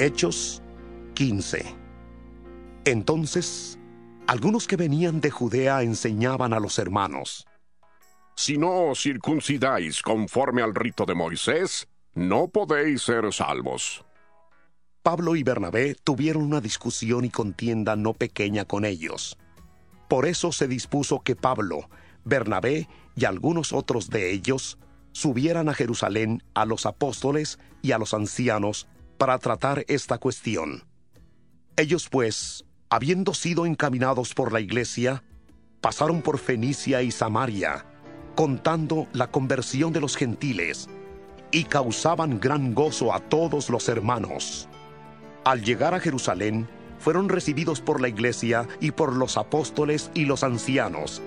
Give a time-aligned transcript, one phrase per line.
[0.00, 0.62] Hechos
[1.12, 1.76] 15
[2.86, 3.78] Entonces,
[4.26, 7.46] algunos que venían de Judea enseñaban a los hermanos.
[8.34, 14.02] Si no os circuncidáis conforme al rito de Moisés, no podéis ser salvos.
[15.02, 19.36] Pablo y Bernabé tuvieron una discusión y contienda no pequeña con ellos.
[20.08, 21.90] Por eso se dispuso que Pablo,
[22.24, 24.78] Bernabé y algunos otros de ellos
[25.12, 28.88] subieran a Jerusalén a los apóstoles y a los ancianos
[29.20, 30.82] para tratar esta cuestión.
[31.76, 35.22] Ellos pues, habiendo sido encaminados por la iglesia,
[35.82, 37.84] pasaron por Fenicia y Samaria,
[38.34, 40.88] contando la conversión de los gentiles,
[41.50, 44.70] y causaban gran gozo a todos los hermanos.
[45.44, 46.66] Al llegar a Jerusalén,
[46.98, 51.20] fueron recibidos por la iglesia y por los apóstoles y los ancianos,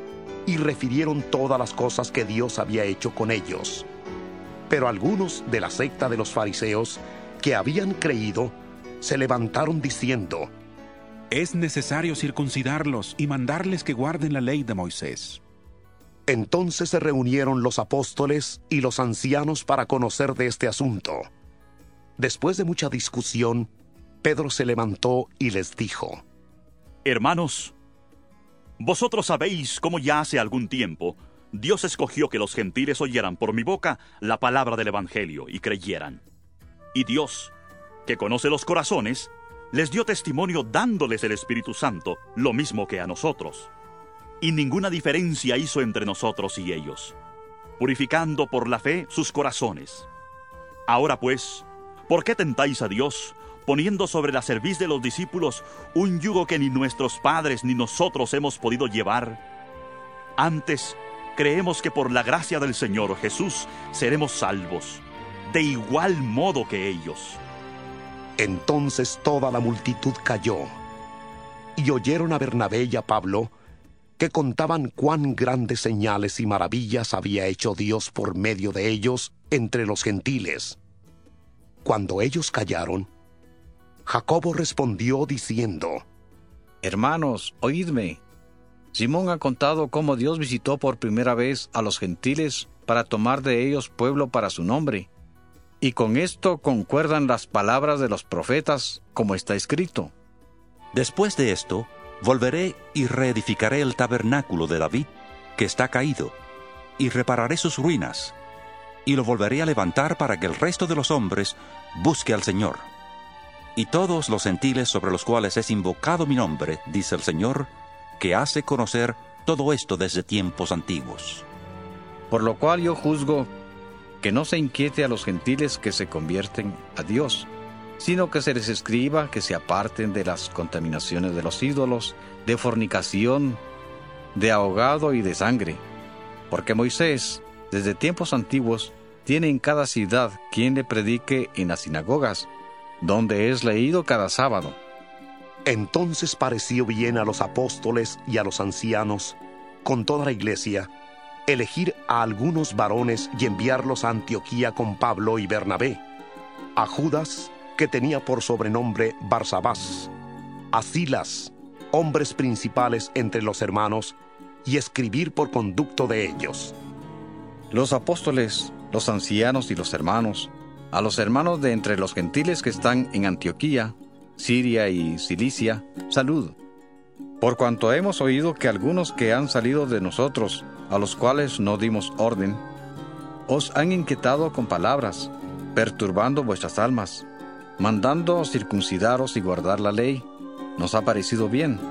[0.48, 3.86] y refirieron todas las cosas que Dios había hecho con ellos.
[4.68, 7.00] Pero algunos de la secta de los fariseos
[7.44, 8.54] que habían creído
[9.02, 10.50] se levantaron diciendo,
[11.30, 15.42] Es necesario circuncidarlos y mandarles que guarden la ley de Moisés.
[16.26, 21.22] Entonces se reunieron los apóstoles y los ancianos para conocer de este asunto.
[22.18, 23.70] Después de mucha discusión,
[24.22, 26.24] Pedro se levantó y les dijo,
[27.04, 27.76] Hermanos,
[28.80, 31.18] vosotros sabéis cómo ya hace algún tiempo
[31.52, 36.33] Dios escogió que los gentiles oyeran por mi boca la palabra del Evangelio y creyeran.
[36.94, 37.52] Y Dios,
[38.06, 39.32] que conoce los corazones,
[39.72, 43.72] les dio testimonio dándoles el Espíritu Santo, lo mismo que a nosotros.
[44.42, 47.16] Y ninguna diferencia hizo entre nosotros y ellos,
[47.80, 50.08] purificando por la fe sus corazones.
[50.86, 51.66] Ahora pues,
[52.08, 53.34] ¿por qué tentáis a Dios,
[53.66, 55.64] poniendo sobre la cerviz de los discípulos
[55.96, 59.40] un yugo que ni nuestros padres ni nosotros hemos podido llevar?
[60.38, 60.96] Antes,
[61.36, 65.02] creemos que por la gracia del Señor Jesús seremos salvos
[65.54, 67.38] de igual modo que ellos.
[68.38, 70.58] Entonces toda la multitud cayó,
[71.76, 73.52] y oyeron a Bernabé y a Pablo,
[74.18, 79.86] que contaban cuán grandes señales y maravillas había hecho Dios por medio de ellos entre
[79.86, 80.80] los gentiles.
[81.84, 83.08] Cuando ellos callaron,
[84.06, 86.04] Jacobo respondió diciendo,
[86.82, 88.22] Hermanos, oídme.
[88.92, 93.68] Simón ha contado cómo Dios visitó por primera vez a los gentiles para tomar de
[93.68, 95.10] ellos pueblo para su nombre
[95.84, 100.14] y con esto concuerdan las palabras de los profetas, como está escrito.
[100.94, 101.90] Después de esto,
[102.22, 105.08] volveré y reedificaré el tabernáculo de David,
[105.58, 106.32] que está caído,
[106.98, 108.34] y repararé sus ruinas,
[109.04, 111.58] y lo volveré a levantar para que el resto de los hombres
[111.96, 112.78] busque al Señor.
[113.76, 117.68] Y todos los gentiles sobre los cuales es invocado mi nombre, dice el Señor,
[118.22, 121.44] que hace conocer todo esto desde tiempos antiguos.
[122.30, 123.46] Por lo cual yo juzgo
[124.24, 127.46] que no se inquiete a los gentiles que se convierten a Dios,
[127.98, 132.56] sino que se les escriba que se aparten de las contaminaciones de los ídolos, de
[132.56, 133.58] fornicación,
[134.36, 135.76] de ahogado y de sangre.
[136.50, 138.94] Porque Moisés, desde tiempos antiguos,
[139.26, 142.48] tiene en cada ciudad quien le predique en las sinagogas,
[143.02, 144.74] donde es leído cada sábado.
[145.66, 149.36] Entonces pareció bien a los apóstoles y a los ancianos,
[149.84, 150.90] con toda la iglesia,
[151.48, 156.00] elegir a algunos varones y enviarlos a Antioquía con Pablo y Bernabé,
[156.76, 160.10] a Judas, que tenía por sobrenombre Barsabás,
[160.72, 161.52] a Silas,
[161.92, 164.16] hombres principales entre los hermanos,
[164.66, 166.74] y escribir por conducto de ellos.
[167.72, 170.50] Los apóstoles, los ancianos y los hermanos,
[170.92, 173.96] a los hermanos de entre los gentiles que están en Antioquía,
[174.36, 176.52] Siria y Cilicia, salud.
[177.44, 181.78] Por cuanto hemos oído que algunos que han salido de nosotros a los cuales no
[181.78, 182.56] dimos orden,
[183.48, 185.30] os han inquietado con palabras,
[185.76, 187.26] perturbando vuestras almas,
[187.80, 190.24] mandando circuncidaros y guardar la ley,
[190.78, 191.82] nos ha parecido bien,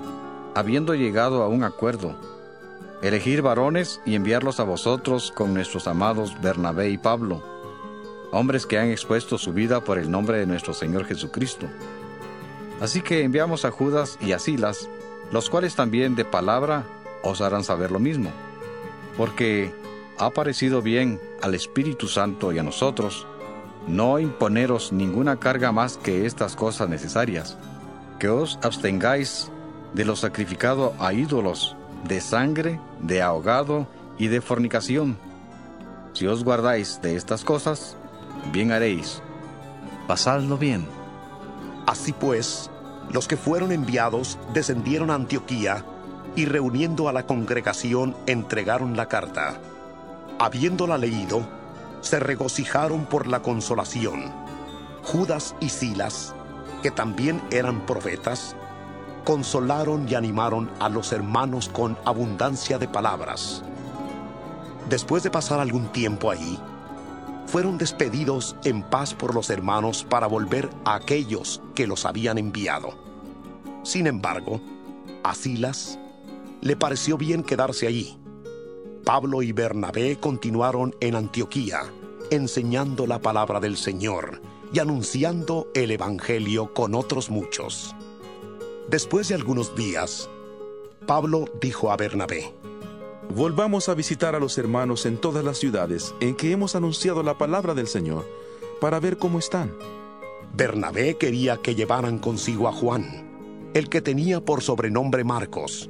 [0.54, 2.16] habiendo llegado a un acuerdo,
[3.02, 7.42] elegir varones y enviarlos a vosotros con nuestros amados Bernabé y Pablo,
[8.30, 11.66] hombres que han expuesto su vida por el nombre de nuestro Señor Jesucristo.
[12.80, 14.88] Así que enviamos a Judas y a Silas,
[15.32, 16.84] los cuales también de palabra
[17.22, 18.30] os harán saber lo mismo
[19.16, 19.72] porque
[20.18, 23.26] ha parecido bien al Espíritu Santo y a nosotros
[23.86, 27.56] no imponeros ninguna carga más que estas cosas necesarias,
[28.18, 29.50] que os abstengáis
[29.92, 31.76] de lo sacrificado a ídolos,
[32.06, 33.88] de sangre, de ahogado
[34.18, 35.16] y de fornicación.
[36.12, 37.96] Si os guardáis de estas cosas,
[38.52, 39.20] bien haréis.
[40.06, 40.86] Pasadlo bien.
[41.86, 42.70] Así pues,
[43.12, 45.84] los que fueron enviados descendieron a Antioquía
[46.34, 49.60] y reuniendo a la congregación entregaron la carta.
[50.38, 51.46] Habiéndola leído,
[52.00, 54.32] se regocijaron por la consolación.
[55.04, 56.34] Judas y Silas,
[56.82, 58.56] que también eran profetas,
[59.24, 63.62] consolaron y animaron a los hermanos con abundancia de palabras.
[64.88, 66.58] Después de pasar algún tiempo allí,
[67.52, 72.94] fueron despedidos en paz por los hermanos para volver a aquellos que los habían enviado.
[73.82, 74.58] Sin embargo,
[75.22, 75.98] a Silas
[76.62, 78.18] le pareció bien quedarse allí.
[79.04, 81.82] Pablo y Bernabé continuaron en Antioquía,
[82.30, 84.40] enseñando la palabra del Señor
[84.72, 87.94] y anunciando el Evangelio con otros muchos.
[88.88, 90.30] Después de algunos días,
[91.06, 92.54] Pablo dijo a Bernabé,
[93.30, 97.38] Volvamos a visitar a los hermanos en todas las ciudades en que hemos anunciado la
[97.38, 98.26] palabra del Señor,
[98.80, 99.72] para ver cómo están.
[100.54, 105.88] Bernabé quería que llevaran consigo a Juan, el que tenía por sobrenombre Marcos.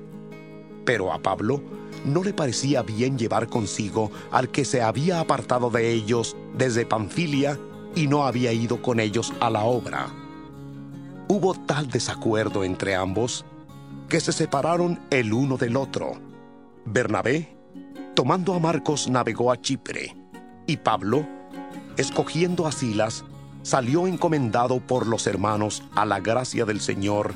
[0.84, 1.62] Pero a Pablo
[2.04, 7.58] no le parecía bien llevar consigo al que se había apartado de ellos desde Panfilia
[7.96, 10.08] y no había ido con ellos a la obra.
[11.28, 13.44] Hubo tal desacuerdo entre ambos
[14.08, 16.31] que se separaron el uno del otro.
[16.84, 17.56] Bernabé,
[18.14, 20.16] tomando a Marcos, navegó a Chipre,
[20.66, 21.26] y Pablo,
[21.96, 23.24] escogiendo a Silas,
[23.62, 27.34] salió encomendado por los hermanos a la gracia del Señor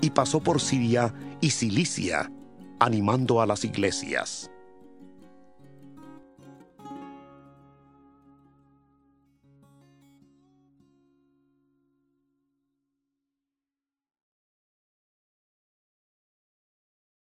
[0.00, 2.30] y pasó por Siria y Cilicia,
[2.78, 4.50] animando a las iglesias.